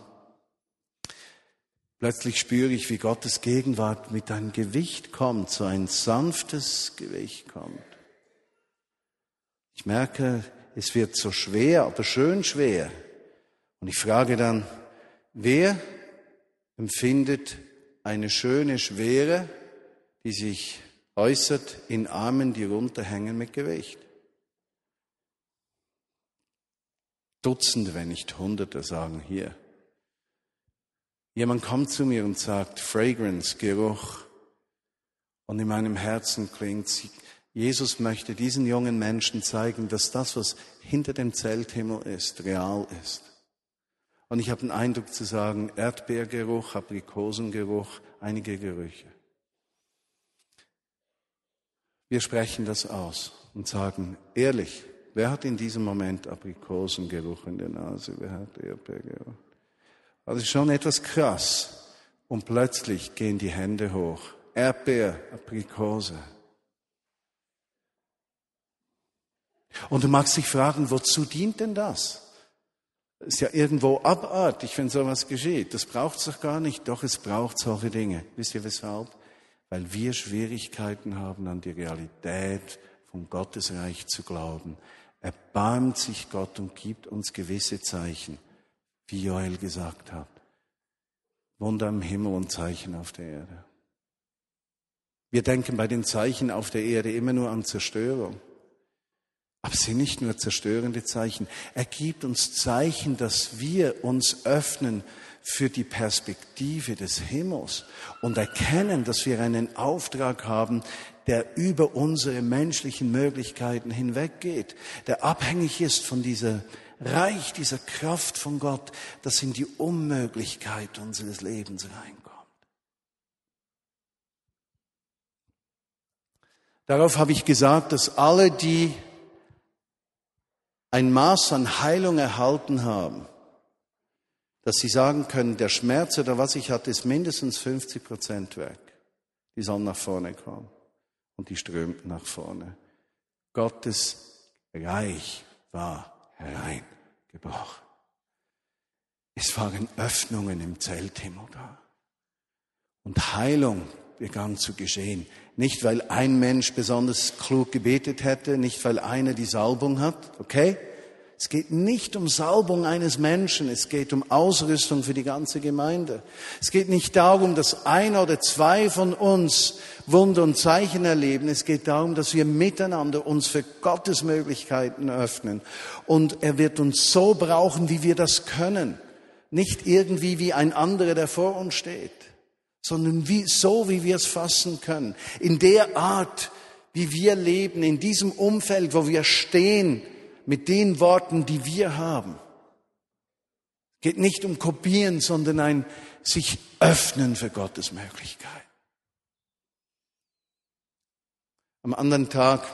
Plötzlich 2.00 2.40
spüre 2.40 2.72
ich, 2.72 2.90
wie 2.90 2.98
Gottes 2.98 3.42
Gegenwart 3.42 4.12
mit 4.12 4.32
einem 4.32 4.54
Gewicht 4.54 5.12
kommt, 5.12 5.50
so 5.50 5.66
ein 5.66 5.88
sanftes 5.88 6.96
Gewicht 6.96 7.50
kommt. 7.50 7.84
Ich 9.76 9.86
merke, 9.86 10.44
es 10.76 10.96
wird 10.96 11.18
so 11.18 11.32
schwer, 11.32 11.84
aber 11.84 12.04
schön 12.04 12.44
schwer. 12.44 12.90
Und 13.82 13.90
ich 13.90 13.98
frage 13.98 14.38
dann, 14.38 14.66
wer 15.34 15.80
empfindet 16.78 17.58
eine 18.04 18.30
schöne 18.30 18.80
Schwere, 18.80 19.48
die 20.24 20.32
sich 20.32 20.80
äußert 21.16 21.80
in 21.90 22.08
Armen, 22.08 22.54
die 22.54 22.64
runterhängen 22.64 23.38
mit 23.38 23.52
Gewicht? 23.52 24.00
Dutzende, 27.42 27.94
wenn 27.94 28.10
nicht 28.10 28.38
Hunderte 28.38 28.84
sagen 28.84 29.22
hier. 29.28 29.56
Jemand 31.36 31.62
kommt 31.62 31.90
zu 31.90 32.06
mir 32.06 32.26
und 32.26 32.38
sagt, 32.38 32.80
Fragrance, 32.80 33.58
Geruch. 33.58 34.26
Und 35.46 35.60
in 35.60 35.68
meinem 35.68 35.96
Herzen 35.96 36.52
klingt, 36.52 36.90
Jesus 37.54 38.00
möchte 38.00 38.36
diesen 38.36 38.68
jungen 38.68 39.00
Menschen 39.00 39.42
zeigen, 39.42 39.88
dass 39.88 40.12
das, 40.12 40.36
was 40.36 40.56
hinter 40.82 41.14
dem 41.14 41.34
Zelthimmel 41.34 42.02
ist, 42.04 42.44
real 42.44 42.88
ist. 43.02 43.24
Und 44.28 44.40
ich 44.40 44.50
habe 44.50 44.62
den 44.62 44.72
Eindruck 44.72 45.12
zu 45.12 45.24
sagen, 45.24 45.72
Erdbeergeruch, 45.76 46.76
Aprikosengeruch, 46.76 48.00
einige 48.20 48.58
Gerüche. 48.58 49.08
Wir 52.10 52.22
sprechen 52.22 52.66
das 52.66 52.86
aus 52.86 53.32
und 53.54 53.68
sagen, 53.68 54.18
ehrlich, 54.36 54.84
Wer 55.20 55.32
hat 55.32 55.44
in 55.44 55.58
diesem 55.58 55.84
Moment 55.84 56.30
Aprikosengeruch 56.30 57.46
in 57.46 57.58
der 57.58 57.68
Nase? 57.68 58.14
Wer 58.20 58.32
hat 58.32 58.58
Erdbeergeruch? 58.58 59.34
Also 60.26 60.46
schon 60.46 60.70
etwas 60.70 61.04
krass. 61.04 61.90
Und 62.30 62.46
plötzlich 62.46 63.16
gehen 63.16 63.38
die 63.38 63.50
Hände 63.50 63.92
hoch. 63.92 64.22
Erdbeer, 64.56 65.20
Aprikose. 65.34 66.18
Und 69.90 70.06
du 70.06 70.08
magst 70.08 70.38
dich 70.38 70.48
fragen, 70.48 70.90
wozu 70.90 71.26
dient 71.26 71.60
denn 71.60 71.76
das? 71.76 72.32
Ist 73.20 73.42
ja 73.42 73.50
irgendwo 73.52 74.00
abartig, 74.02 74.78
wenn 74.78 74.88
sowas 74.88 75.28
geschieht. 75.28 75.74
Das 75.74 75.86
braucht 75.86 76.20
es 76.20 76.24
doch 76.24 76.40
gar 76.40 76.62
nicht. 76.62 76.88
Doch 76.88 77.04
es 77.04 77.18
braucht 77.18 77.60
solche 77.60 77.90
Dinge. 77.90 78.24
Wisst 78.38 78.56
ihr 78.56 78.64
weshalb? 78.64 79.10
Weil 79.68 79.92
wir 79.92 80.14
Schwierigkeiten 80.14 81.18
haben, 81.18 81.46
an 81.50 81.60
die 81.60 81.72
Realität 81.72 82.80
vom 83.12 83.30
Gottesreich 83.30 84.08
zu 84.08 84.24
glauben 84.24 84.78
erbarmt 85.22 85.98
sich 85.98 86.30
Gott 86.30 86.60
und 86.60 86.76
gibt 86.76 87.08
uns 87.08 87.34
gewisse 87.34 87.82
Zeichen, 87.82 88.38
wie 89.08 89.24
Joel 89.24 89.58
gesagt 89.58 90.12
hat. 90.12 90.28
Wunder 91.58 91.90
im 91.90 92.02
Himmel 92.02 92.34
und 92.34 92.52
Zeichen 92.52 92.96
auf 92.96 93.12
der 93.12 93.26
Erde. 93.26 93.66
Wir 95.32 95.44
denken 95.44 95.78
bei 95.78 95.88
den 95.88 96.04
Zeichen 96.04 96.52
auf 96.52 96.70
der 96.70 96.84
Erde 96.84 97.12
immer 97.12 97.34
nur 97.34 97.50
an 97.50 97.64
Zerstörung. 97.64 98.40
Aber 99.62 99.74
es 99.74 99.82
sind 99.82 99.98
nicht 99.98 100.22
nur 100.22 100.38
zerstörende 100.38 101.04
Zeichen. 101.04 101.48
Er 101.76 101.86
gibt 101.86 102.24
uns 102.24 102.54
Zeichen, 102.54 103.18
dass 103.18 103.60
wir 103.60 104.04
uns 104.06 104.46
öffnen 104.46 105.04
für 105.42 105.70
die 105.70 105.84
Perspektive 105.84 106.96
des 106.96 107.20
Himmels 107.20 107.86
und 108.22 108.38
erkennen, 108.38 109.04
dass 109.04 109.26
wir 109.26 109.40
einen 109.40 109.76
Auftrag 109.76 110.46
haben, 110.46 110.84
der 111.28 111.58
über 111.58 111.96
unsere 111.96 112.42
menschlichen 112.42 113.12
Möglichkeiten 113.12 113.92
hinweggeht, 113.92 114.76
der 115.08 115.24
abhängig 115.24 115.82
ist 115.82 116.06
von 116.06 116.24
dieser 116.24 116.62
Reich, 117.02 117.54
dieser 117.54 117.78
Kraft 117.78 118.38
von 118.38 118.60
Gott, 118.60 118.92
das 119.22 119.42
in 119.42 119.54
die 119.54 119.66
Unmöglichkeit 119.66 121.00
unseres 121.00 121.42
Lebens 121.42 121.86
reinkommt. 121.86 122.20
Darauf 126.88 127.18
habe 127.18 127.32
ich 127.32 127.46
gesagt, 127.46 127.92
dass 127.92 128.18
alle, 128.18 128.50
die 128.50 128.94
ein 130.92 131.12
Maß 131.14 131.54
an 131.54 131.82
Heilung 131.82 132.18
erhalten 132.18 132.84
haben, 132.84 133.28
dass 134.64 134.76
sie 134.78 134.90
sagen 134.90 135.28
können, 135.28 135.58
der 135.58 135.70
Schmerz 135.70 136.18
oder 136.18 136.38
was 136.38 136.56
ich 136.56 136.72
hatte, 136.72 136.92
ist 136.92 137.06
mindestens 137.06 137.58
50 137.58 138.04
Prozent 138.04 138.58
weg. 138.58 138.80
Die 139.56 139.62
sollen 139.64 139.84
nach 139.84 139.96
vorne 139.96 140.34
kommen. 140.34 140.70
Und 141.36 141.50
die 141.50 141.56
strömten 141.56 142.10
nach 142.10 142.26
vorne. 142.26 142.76
Gottes 143.54 144.50
Reich 144.74 145.44
war 145.72 146.32
hereingebrochen. 146.36 147.84
Es 149.36 149.58
waren 149.58 149.88
Öffnungen 149.96 150.60
im 150.60 150.80
Zelthimmel 150.80 151.46
da. 151.52 151.80
Und 153.04 153.36
Heilung 153.36 153.88
begann 154.20 154.58
zu 154.58 154.74
geschehen. 154.74 155.26
Nicht, 155.56 155.84
weil 155.84 156.02
ein 156.10 156.40
Mensch 156.40 156.74
besonders 156.74 157.38
klug 157.38 157.72
gebetet 157.72 158.24
hätte, 158.24 158.58
nicht, 158.58 158.84
weil 158.84 159.00
einer 159.00 159.34
die 159.34 159.46
Salbung 159.46 160.00
hat, 160.00 160.40
okay? 160.40 160.78
Es 161.42 161.48
geht 161.48 161.72
nicht 161.72 162.18
um 162.18 162.28
Salbung 162.28 162.86
eines 162.86 163.18
Menschen, 163.18 163.70
es 163.70 163.88
geht 163.88 164.12
um 164.12 164.30
Ausrüstung 164.30 165.04
für 165.04 165.14
die 165.14 165.24
ganze 165.24 165.62
Gemeinde. 165.62 166.22
Es 166.60 166.70
geht 166.70 166.90
nicht 166.90 167.16
darum, 167.16 167.56
dass 167.56 167.86
einer 167.86 168.24
oder 168.24 168.42
zwei 168.42 168.90
von 168.90 169.14
uns 169.14 169.76
Wunder 170.06 170.44
und 170.44 170.58
Zeichen 170.58 171.06
erleben. 171.06 171.48
Es 171.48 171.64
geht 171.64 171.88
darum, 171.88 172.14
dass 172.14 172.34
wir 172.34 172.44
miteinander 172.44 173.26
uns 173.26 173.48
für 173.48 173.64
Gottes 173.64 174.22
Möglichkeiten 174.22 175.10
öffnen. 175.10 175.62
Und 176.08 176.44
er 176.44 176.58
wird 176.58 176.82
uns 176.82 177.14
so 177.14 177.36
brauchen, 177.36 177.88
wie 177.88 178.04
wir 178.04 178.16
das 178.16 178.46
können. 178.46 179.00
Nicht 179.50 179.88
irgendwie 179.88 180.40
wie 180.40 180.52
ein 180.52 180.74
anderer, 180.74 181.16
der 181.16 181.30
vor 181.30 181.56
uns 181.56 181.74
steht, 181.74 182.12
sondern 182.82 183.30
wie, 183.30 183.46
so, 183.48 183.88
wie 183.88 184.04
wir 184.04 184.18
es 184.18 184.26
fassen 184.26 184.82
können. 184.82 185.16
In 185.40 185.58
der 185.58 185.96
Art, 185.96 186.52
wie 186.92 187.14
wir 187.14 187.36
leben, 187.36 187.82
in 187.82 187.98
diesem 187.98 188.34
Umfeld, 188.34 188.94
wo 188.94 189.08
wir 189.08 189.24
stehen, 189.24 190.02
mit 190.50 190.68
den 190.68 191.00
Worten, 191.00 191.46
die 191.46 191.64
wir 191.64 191.98
haben. 191.98 192.34
Es 193.98 194.02
geht 194.02 194.18
nicht 194.18 194.44
um 194.46 194.58
Kopieren, 194.58 195.22
sondern 195.22 195.60
ein 195.60 195.86
sich 196.24 196.58
öffnen 196.80 197.36
für 197.36 197.52
Gottes 197.52 197.92
Möglichkeit. 197.92 198.66
Am 201.84 201.94
anderen 201.94 202.30
Tag, 202.30 202.68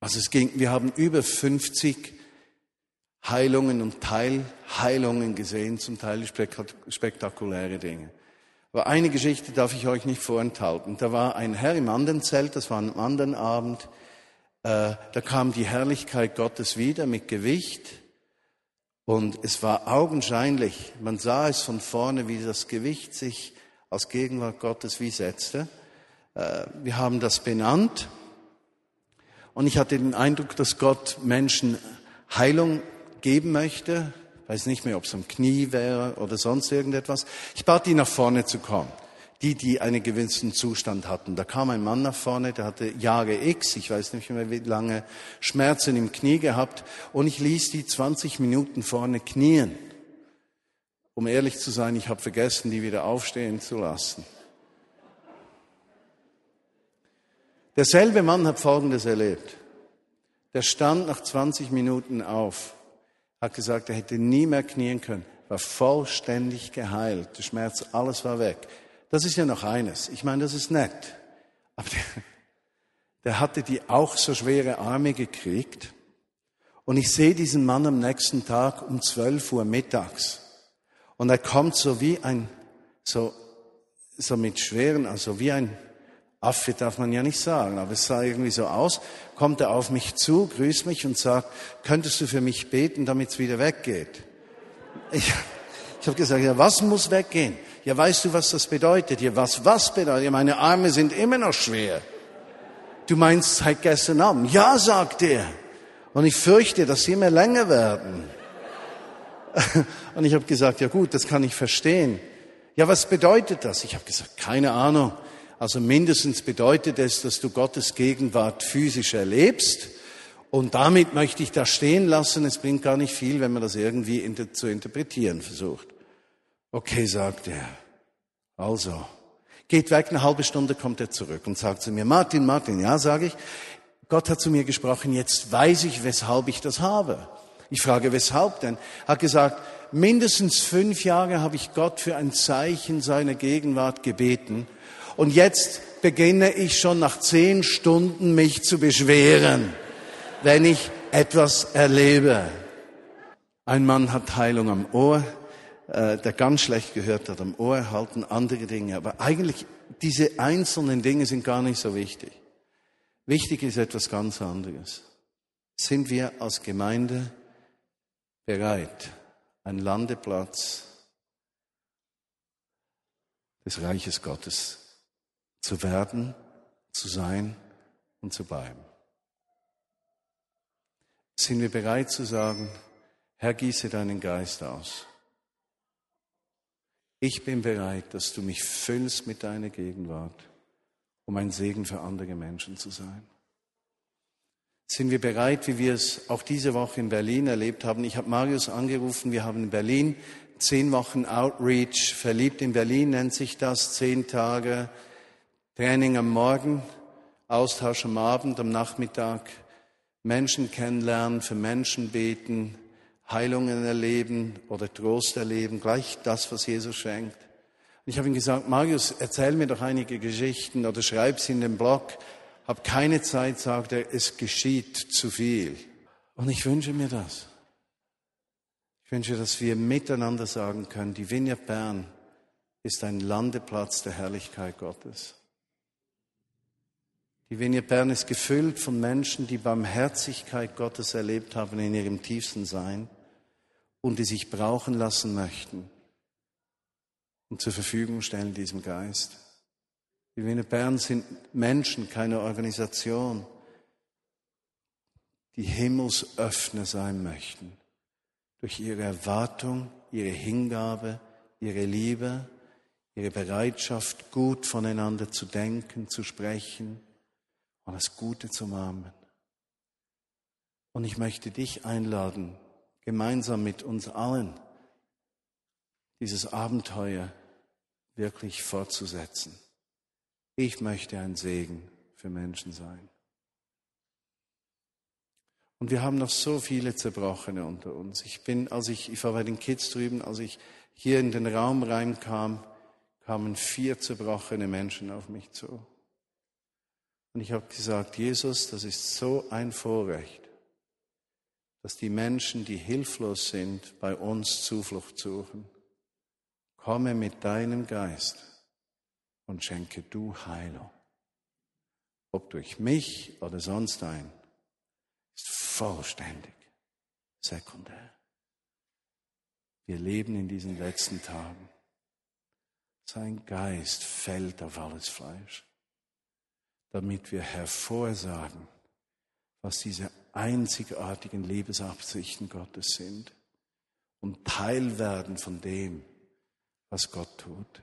also 0.00 0.18
es 0.18 0.28
ging, 0.28 0.50
wir 0.56 0.70
haben 0.70 0.92
über 0.96 1.22
50 1.22 2.12
Heilungen 3.26 3.80
und 3.80 4.02
Teilheilungen 4.02 5.34
gesehen, 5.34 5.78
zum 5.78 5.98
Teil 5.98 6.26
spektakuläre 6.26 7.78
Dinge. 7.78 8.10
Aber 8.74 8.86
eine 8.86 9.08
Geschichte 9.08 9.52
darf 9.52 9.72
ich 9.72 9.86
euch 9.86 10.04
nicht 10.04 10.20
vorenthalten. 10.20 10.98
Da 10.98 11.10
war 11.10 11.36
ein 11.36 11.54
Herr 11.54 11.74
im 11.74 11.88
anderen 11.88 12.20
Zelt, 12.20 12.54
das 12.54 12.68
war 12.70 12.76
am 12.76 13.00
anderen 13.00 13.34
Abend, 13.34 13.88
äh, 14.64 14.94
da 15.12 15.20
kam 15.20 15.52
die 15.52 15.66
Herrlichkeit 15.66 16.36
Gottes 16.36 16.76
wieder 16.76 17.06
mit 17.06 17.26
Gewicht 17.26 17.88
und 19.04 19.40
es 19.42 19.62
war 19.62 19.88
augenscheinlich, 19.88 20.92
man 21.00 21.18
sah 21.18 21.48
es 21.48 21.62
von 21.62 21.80
vorne, 21.80 22.28
wie 22.28 22.38
das 22.38 22.68
Gewicht 22.68 23.14
sich 23.14 23.54
aus 23.90 24.08
Gegenwart 24.08 24.60
Gottes 24.60 25.00
wie 25.00 25.10
setzte. 25.10 25.66
Äh, 26.34 26.66
wir 26.82 26.96
haben 26.96 27.18
das 27.18 27.40
benannt 27.40 28.08
und 29.52 29.66
ich 29.66 29.78
hatte 29.78 29.98
den 29.98 30.14
Eindruck, 30.14 30.54
dass 30.54 30.78
Gott 30.78 31.18
Menschen 31.22 31.76
Heilung 32.36 32.82
geben 33.20 33.50
möchte. 33.50 34.12
Ich 34.44 34.48
weiß 34.48 34.66
nicht 34.66 34.84
mehr, 34.84 34.96
ob 34.96 35.04
es 35.04 35.14
am 35.14 35.26
Knie 35.26 35.72
wäre 35.72 36.14
oder 36.14 36.38
sonst 36.38 36.70
irgendetwas. 36.70 37.26
Ich 37.56 37.64
bat 37.64 37.88
ihn 37.88 37.96
nach 37.96 38.06
vorne 38.06 38.44
zu 38.44 38.60
kommen. 38.60 38.90
Die, 39.42 39.54
die 39.56 39.80
einen 39.80 40.02
gewissen 40.02 40.52
Zustand 40.52 41.08
hatten. 41.08 41.34
Da 41.34 41.44
kam 41.44 41.70
ein 41.70 41.82
Mann 41.82 42.02
nach 42.02 42.14
vorne, 42.14 42.52
der 42.52 42.64
hatte 42.64 42.92
Jahre 42.98 43.34
X, 43.34 43.76
ich 43.76 43.90
weiß 43.90 44.12
nicht 44.12 44.30
mehr 44.30 44.50
wie 44.50 44.60
lange, 44.60 45.04
Schmerzen 45.40 45.96
im 45.96 46.12
Knie 46.12 46.38
gehabt 46.38 46.84
und 47.12 47.26
ich 47.26 47.40
ließ 47.40 47.72
die 47.72 47.84
20 47.84 48.38
Minuten 48.38 48.82
vorne 48.82 49.18
knien. 49.18 49.76
Um 51.14 51.26
ehrlich 51.26 51.58
zu 51.58 51.70
sein, 51.70 51.96
ich 51.96 52.08
habe 52.08 52.22
vergessen, 52.22 52.70
die 52.70 52.82
wieder 52.82 53.04
aufstehen 53.04 53.60
zu 53.60 53.78
lassen. 53.78 54.24
Derselbe 57.76 58.22
Mann 58.22 58.46
hat 58.46 58.60
Folgendes 58.60 59.04
erlebt. 59.06 59.56
Der 60.54 60.62
stand 60.62 61.06
nach 61.06 61.20
20 61.20 61.70
Minuten 61.70 62.22
auf 62.22 62.74
hat 63.42 63.54
gesagt, 63.54 63.88
er 63.88 63.96
hätte 63.96 64.18
nie 64.18 64.46
mehr 64.46 64.62
knien 64.62 65.00
können, 65.00 65.24
war 65.48 65.58
vollständig 65.58 66.70
geheilt, 66.70 67.36
der 67.36 67.42
Schmerz, 67.42 67.84
alles 67.90 68.24
war 68.24 68.38
weg. 68.38 68.56
Das 69.12 69.26
ist 69.26 69.36
ja 69.36 69.44
noch 69.44 69.62
eines. 69.62 70.08
Ich 70.08 70.24
meine, 70.24 70.42
das 70.42 70.54
ist 70.54 70.70
nett. 70.70 71.14
Aber 71.76 71.86
der, 71.90 72.22
der 73.24 73.40
hatte 73.40 73.62
die 73.62 73.86
auch 73.86 74.16
so 74.16 74.34
schwere 74.34 74.78
Arme 74.78 75.12
gekriegt. 75.12 75.92
Und 76.86 76.96
ich 76.96 77.12
sehe 77.12 77.34
diesen 77.34 77.66
Mann 77.66 77.86
am 77.86 77.98
nächsten 77.98 78.46
Tag 78.46 78.80
um 78.80 79.02
12 79.02 79.52
Uhr 79.52 79.64
mittags. 79.66 80.40
Und 81.18 81.28
er 81.28 81.36
kommt 81.36 81.76
so 81.76 82.00
wie 82.00 82.20
ein, 82.22 82.48
so, 83.04 83.34
so 84.16 84.38
mit 84.38 84.58
schweren, 84.58 85.04
also 85.04 85.38
wie 85.38 85.52
ein 85.52 85.76
Affe 86.40 86.72
darf 86.72 86.96
man 86.96 87.12
ja 87.12 87.22
nicht 87.22 87.38
sagen, 87.38 87.78
aber 87.78 87.92
es 87.92 88.06
sah 88.06 88.22
irgendwie 88.22 88.50
so 88.50 88.66
aus, 88.66 89.02
kommt 89.36 89.60
er 89.60 89.70
auf 89.70 89.90
mich 89.90 90.14
zu, 90.14 90.46
grüßt 90.46 90.86
mich 90.86 91.04
und 91.04 91.18
sagt, 91.18 91.48
könntest 91.84 92.18
du 92.22 92.26
für 92.26 92.40
mich 92.40 92.70
beten, 92.70 93.04
damit 93.04 93.28
es 93.28 93.38
wieder 93.38 93.58
weggeht? 93.58 94.24
Ich, 95.12 95.32
ich 96.00 96.06
habe 96.06 96.16
gesagt, 96.16 96.42
ja, 96.42 96.56
was 96.56 96.80
muss 96.80 97.10
weggehen? 97.10 97.58
Ja, 97.84 97.96
weißt 97.96 98.26
du, 98.26 98.32
was 98.32 98.50
das 98.50 98.66
bedeutet? 98.66 99.20
Ja, 99.20 99.34
was, 99.34 99.64
was 99.64 99.92
bedeutet? 99.92 100.24
Ja, 100.24 100.30
meine 100.30 100.58
Arme 100.58 100.90
sind 100.90 101.12
immer 101.12 101.38
noch 101.38 101.52
schwer. 101.52 102.00
Du 103.06 103.16
meinst 103.16 103.56
seit 103.56 103.82
gestern 103.82 104.20
Abend? 104.20 104.52
Ja, 104.52 104.78
sagt 104.78 105.22
er. 105.22 105.44
Und 106.14 106.24
ich 106.24 106.36
fürchte, 106.36 106.86
dass 106.86 107.04
sie 107.04 107.12
immer 107.12 107.30
länger 107.30 107.68
werden. 107.68 108.24
Und 110.14 110.24
ich 110.24 110.34
habe 110.34 110.44
gesagt, 110.44 110.80
ja 110.80 110.88
gut, 110.88 111.12
das 111.14 111.26
kann 111.26 111.42
ich 111.42 111.54
verstehen. 111.54 112.20
Ja, 112.76 112.86
was 112.86 113.06
bedeutet 113.06 113.64
das? 113.64 113.84
Ich 113.84 113.94
habe 113.94 114.04
gesagt, 114.04 114.36
keine 114.36 114.72
Ahnung. 114.72 115.12
Also 115.58 115.80
mindestens 115.80 116.42
bedeutet 116.42 116.98
es, 116.98 117.22
dass 117.22 117.40
du 117.40 117.50
Gottes 117.50 117.94
Gegenwart 117.94 118.62
physisch 118.62 119.14
erlebst. 119.14 119.88
Und 120.50 120.74
damit 120.74 121.14
möchte 121.14 121.42
ich 121.42 121.50
das 121.50 121.70
stehen 121.70 122.06
lassen. 122.06 122.44
Es 122.44 122.58
bringt 122.58 122.82
gar 122.82 122.96
nicht 122.96 123.14
viel, 123.14 123.40
wenn 123.40 123.52
man 123.52 123.62
das 123.62 123.74
irgendwie 123.74 124.34
zu 124.52 124.68
interpretieren 124.68 125.42
versucht. 125.42 125.88
Okay, 126.74 127.04
sagt 127.04 127.48
er. 127.48 127.68
Also, 128.56 129.04
geht 129.68 129.90
weg, 129.90 130.06
eine 130.08 130.22
halbe 130.22 130.42
Stunde 130.42 130.74
kommt 130.74 131.00
er 131.02 131.10
zurück 131.10 131.42
und 131.44 131.58
sagt 131.58 131.82
zu 131.82 131.90
mir, 131.92 132.06
Martin, 132.06 132.46
Martin, 132.46 132.80
ja, 132.80 132.98
sage 132.98 133.26
ich, 133.26 133.36
Gott 134.08 134.30
hat 134.30 134.40
zu 134.40 134.50
mir 134.50 134.64
gesprochen, 134.64 135.12
jetzt 135.12 135.52
weiß 135.52 135.84
ich, 135.84 136.02
weshalb 136.02 136.48
ich 136.48 136.62
das 136.62 136.80
habe. 136.80 137.28
Ich 137.68 137.82
frage, 137.82 138.12
weshalb 138.12 138.60
denn? 138.60 138.78
Hat 139.06 139.18
gesagt, 139.18 139.60
mindestens 139.92 140.60
fünf 140.60 141.04
Jahre 141.04 141.40
habe 141.40 141.56
ich 141.56 141.74
Gott 141.74 142.00
für 142.00 142.16
ein 142.16 142.32
Zeichen 142.32 143.02
seiner 143.02 143.34
Gegenwart 143.34 144.02
gebeten 144.02 144.66
und 145.16 145.34
jetzt 145.34 146.00
beginne 146.00 146.52
ich 146.52 146.80
schon 146.80 146.98
nach 146.98 147.20
zehn 147.20 147.62
Stunden 147.62 148.34
mich 148.34 148.62
zu 148.62 148.78
beschweren, 148.78 149.74
wenn 150.42 150.64
ich 150.64 150.90
etwas 151.10 151.64
erlebe. 151.74 152.44
Ein 153.66 153.84
Mann 153.84 154.10
hat 154.12 154.36
Heilung 154.36 154.70
am 154.70 154.86
Ohr, 154.92 155.22
äh, 155.88 156.16
der 156.18 156.32
ganz 156.32 156.62
schlecht 156.62 156.94
gehört 156.94 157.28
hat, 157.28 157.40
am 157.40 157.54
Ohr 157.58 157.90
halten 157.90 158.24
andere 158.24 158.66
Dinge. 158.66 158.96
Aber 158.96 159.20
eigentlich, 159.20 159.66
diese 160.00 160.38
einzelnen 160.38 161.02
Dinge 161.02 161.26
sind 161.26 161.44
gar 161.44 161.62
nicht 161.62 161.78
so 161.78 161.94
wichtig. 161.94 162.32
Wichtig 163.26 163.62
ist 163.62 163.76
etwas 163.76 164.08
ganz 164.08 164.42
anderes. 164.42 165.02
Sind 165.76 166.10
wir 166.10 166.40
als 166.40 166.62
Gemeinde 166.62 167.32
bereit, 168.44 169.10
ein 169.64 169.78
Landeplatz 169.78 170.84
des 173.64 173.80
Reiches 173.80 174.22
Gottes 174.22 174.78
zu 175.60 175.82
werden, 175.82 176.34
zu 176.92 177.08
sein 177.08 177.56
und 178.20 178.32
zu 178.32 178.44
bleiben. 178.44 178.84
Sind 181.36 181.60
wir 181.60 181.70
bereit 181.70 182.10
zu 182.10 182.24
sagen, 182.24 182.68
Herr, 183.36 183.54
gieße 183.54 183.88
deinen 183.88 184.20
Geist 184.20 184.62
aus. 184.62 185.06
Ich 187.24 187.44
bin 187.44 187.62
bereit, 187.62 188.14
dass 188.14 188.32
du 188.32 188.42
mich 188.42 188.64
füllst 188.64 189.28
mit 189.28 189.44
deiner 189.44 189.70
Gegenwart, 189.70 190.34
um 191.24 191.36
ein 191.36 191.52
Segen 191.52 191.84
für 191.84 192.00
andere 192.00 192.34
Menschen 192.34 192.76
zu 192.76 192.90
sein. 192.90 193.22
Sind 194.88 195.12
wir 195.12 195.20
bereit, 195.20 195.68
wie 195.68 195.78
wir 195.78 195.94
es 195.94 196.28
auch 196.28 196.42
diese 196.42 196.74
Woche 196.74 196.98
in 196.98 197.10
Berlin 197.10 197.46
erlebt 197.46 197.84
haben? 197.84 198.02
Ich 198.02 198.16
habe 198.16 198.28
Marius 198.28 198.68
angerufen, 198.68 199.30
wir 199.30 199.44
haben 199.44 199.62
in 199.62 199.70
Berlin 199.70 200.16
zehn 200.58 200.90
Wochen 200.90 201.24
Outreach, 201.24 202.12
verliebt 202.12 202.60
in 202.60 202.72
Berlin 202.72 203.10
nennt 203.10 203.32
sich 203.32 203.56
das, 203.56 203.94
zehn 203.94 204.26
Tage 204.26 204.88
Training 205.76 206.16
am 206.16 206.28
Morgen, 206.28 206.82
Austausch 207.46 208.04
am 208.04 208.18
Abend, 208.18 208.58
am 208.58 208.70
Nachmittag, 208.70 209.48
Menschen 210.24 210.72
kennenlernen, 210.72 211.40
für 211.40 211.54
Menschen 211.54 212.08
beten, 212.08 212.76
Heilungen 213.30 213.84
erleben 213.84 214.54
oder 214.68 214.92
Trost 214.92 215.36
erleben, 215.36 215.80
gleich 215.80 216.18
das, 216.22 216.50
was 216.52 216.66
Jesus 216.66 216.96
schenkt. 216.96 217.36
Und 217.36 218.10
ich 218.12 218.18
habe 218.18 218.28
ihm 218.28 218.34
gesagt, 218.34 218.68
Marius, 218.68 219.12
erzähl 219.18 219.52
mir 219.52 219.66
doch 219.66 219.80
einige 219.80 220.18
Geschichten 220.18 220.86
oder 220.86 221.02
schreib 221.02 221.40
sie 221.40 221.52
in 221.52 221.60
den 221.60 221.78
Blog. 221.78 222.18
Hab 222.66 222.84
keine 222.84 223.22
Zeit, 223.22 223.58
sagt 223.60 223.92
er, 223.92 224.12
es 224.12 224.36
geschieht 224.36 224.96
zu 224.96 225.30
viel. 225.30 225.76
Und 226.34 226.48
ich 226.48 226.66
wünsche 226.66 226.92
mir 226.92 227.08
das. 227.08 227.46
Ich 229.04 229.12
wünsche, 229.12 229.36
dass 229.36 229.60
wir 229.60 229.76
miteinander 229.76 230.46
sagen 230.46 230.88
können, 230.88 231.14
die 231.14 231.30
Vineyard 231.30 231.66
Bern 231.66 232.06
ist 232.82 233.04
ein 233.04 233.20
Landeplatz 233.20 234.02
der 234.02 234.12
Herrlichkeit 234.12 234.78
Gottes. 234.78 235.34
Die 237.52 237.58
Vignette 237.58 237.86
Bern 237.86 238.08
ist 238.08 238.26
gefüllt 238.26 238.78
von 238.78 238.98
Menschen, 238.98 239.46
die 239.46 239.58
Barmherzigkeit 239.58 240.74
Gottes 240.74 241.12
erlebt 241.12 241.54
haben 241.54 241.78
in 241.80 241.92
ihrem 241.92 242.22
tiefsten 242.22 242.64
Sein 242.64 243.10
und 244.00 244.18
die 244.18 244.24
sich 244.24 244.48
brauchen 244.48 244.94
lassen 244.94 245.34
möchten 245.34 245.90
und 247.50 247.60
zur 247.60 247.74
Verfügung 247.74 248.22
stellen 248.22 248.54
diesem 248.54 248.80
Geist. 248.80 249.36
Die 250.34 250.46
Wiener 250.46 250.62
Bern 250.62 250.96
sind 250.96 251.26
Menschen, 251.52 252.08
keine 252.08 252.40
Organisation, 252.40 253.44
die 255.54 255.64
Himmelsöffner 255.64 256.86
sein 256.86 257.22
möchten. 257.22 257.76
Durch 258.62 258.80
ihre 258.80 259.02
Erwartung, 259.02 259.90
ihre 260.10 260.30
Hingabe, 260.30 261.20
ihre 261.60 261.84
Liebe, 261.84 262.48
ihre 263.14 263.30
Bereitschaft, 263.30 264.30
gut 264.30 264.64
voneinander 264.64 265.30
zu 265.30 265.44
denken, 265.44 266.08
zu 266.08 266.22
sprechen, 266.22 266.98
und 267.84 267.94
das 267.94 268.16
Gute 268.16 268.48
zu 268.48 268.64
umarmen. 268.64 269.12
Und 270.92 271.04
ich 271.04 271.18
möchte 271.18 271.50
dich 271.50 271.84
einladen, 271.84 272.58
gemeinsam 273.04 273.62
mit 273.64 273.82
uns 273.82 274.08
allen 274.08 274.58
dieses 276.20 276.52
Abenteuer 276.52 277.32
wirklich 278.14 278.62
fortzusetzen. 278.62 279.58
Ich 280.54 280.80
möchte 280.80 281.18
ein 281.18 281.34
Segen 281.34 281.90
für 282.14 282.30
Menschen 282.30 282.72
sein. 282.72 283.08
Und 285.78 285.90
wir 285.90 286.02
haben 286.02 286.18
noch 286.18 286.30
so 286.30 286.60
viele 286.60 286.94
Zerbrochene 286.94 287.64
unter 287.64 287.92
uns. 287.92 288.22
Ich 288.22 288.44
bin, 288.44 288.70
als 288.70 288.86
ich, 288.88 289.10
ich 289.10 289.24
war 289.24 289.32
bei 289.32 289.42
den 289.42 289.58
Kids 289.58 289.90
drüben, 289.90 290.22
als 290.22 290.38
ich 290.38 290.60
hier 290.94 291.18
in 291.18 291.32
den 291.32 291.48
Raum 291.48 291.82
reinkam, 291.82 292.62
kamen 293.24 293.56
vier 293.56 293.98
zerbrochene 293.98 294.68
Menschen 294.68 295.10
auf 295.10 295.28
mich 295.28 295.50
zu. 295.50 295.84
Und 297.34 297.40
ich 297.40 297.52
habe 297.52 297.66
gesagt, 297.66 298.18
Jesus, 298.18 298.68
das 298.70 298.84
ist 298.84 299.16
so 299.16 299.48
ein 299.50 299.72
Vorrecht, 299.72 300.42
dass 301.82 301.96
die 301.96 302.10
Menschen, 302.10 302.64
die 302.64 302.76
hilflos 302.76 303.48
sind, 303.48 303.98
bei 304.00 304.14
uns 304.14 304.64
Zuflucht 304.64 305.18
suchen. 305.18 305.68
Komme 306.76 307.14
mit 307.14 307.42
deinem 307.42 307.86
Geist 307.86 308.44
und 309.46 309.64
schenke 309.64 310.02
du 310.02 310.34
Heilung. 310.46 310.90
Ob 312.32 312.50
durch 312.50 312.78
mich 312.78 313.40
oder 313.40 313.60
sonst 313.60 314.02
ein, 314.02 314.30
ist 315.34 315.48
vollständig 315.48 316.54
sekundär. 317.40 318.14
Wir 319.86 319.98
leben 319.98 320.36
in 320.36 320.48
diesen 320.48 320.78
letzten 320.78 321.22
Tagen. 321.22 321.68
Sein 323.04 323.44
Geist 323.44 324.04
fällt 324.04 324.62
auf 324.62 324.78
alles 324.78 325.08
Fleisch, 325.08 325.64
damit 326.92 327.32
wir 327.32 327.40
hervorsagen, 327.40 328.68
was 329.62 329.78
diese 329.78 330.10
einzigartigen 330.32 331.44
Lebensabsichten 331.44 332.48
Gottes 332.48 332.94
sind 332.96 333.32
und 334.20 334.44
Teil 334.44 334.98
werden 334.98 335.36
von 335.36 335.60
dem, 335.60 336.04
was 336.90 337.10
Gott 337.10 337.38
tut. 337.38 337.82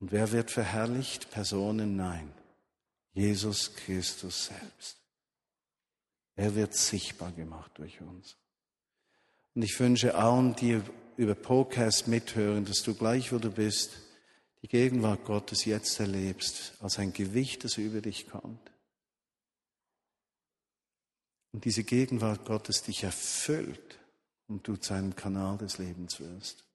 Und 0.00 0.12
wer 0.12 0.30
wird 0.32 0.50
verherrlicht? 0.50 1.30
Personen? 1.30 1.96
Nein. 1.96 2.32
Jesus 3.12 3.74
Christus 3.74 4.46
selbst. 4.46 4.96
Er 6.36 6.54
wird 6.54 6.74
sichtbar 6.74 7.32
gemacht 7.32 7.72
durch 7.74 8.00
uns. 8.00 8.36
Und 9.56 9.62
ich 9.62 9.78
wünsche 9.80 10.14
allen, 10.14 10.54
die 10.54 10.80
über 11.16 11.34
Podcast 11.34 12.06
mithören, 12.06 12.64
dass 12.64 12.84
du 12.84 12.94
gleich, 12.94 13.32
wo 13.32 13.38
du 13.38 13.50
bist, 13.50 13.98
die 14.68 14.76
Gegenwart 14.76 15.24
Gottes 15.24 15.64
jetzt 15.64 15.98
erlebst, 15.98 16.74
als 16.80 16.98
ein 16.98 17.12
Gewicht, 17.14 17.64
das 17.64 17.78
über 17.78 18.02
dich 18.02 18.28
kommt. 18.28 18.70
Und 21.52 21.64
diese 21.64 21.84
Gegenwart 21.84 22.44
Gottes 22.44 22.82
dich 22.82 23.02
erfüllt 23.02 23.98
und 24.46 24.68
du 24.68 24.76
zu 24.76 24.92
einem 24.92 25.16
Kanal 25.16 25.56
des 25.56 25.78
Lebens 25.78 26.20
wirst. 26.20 26.67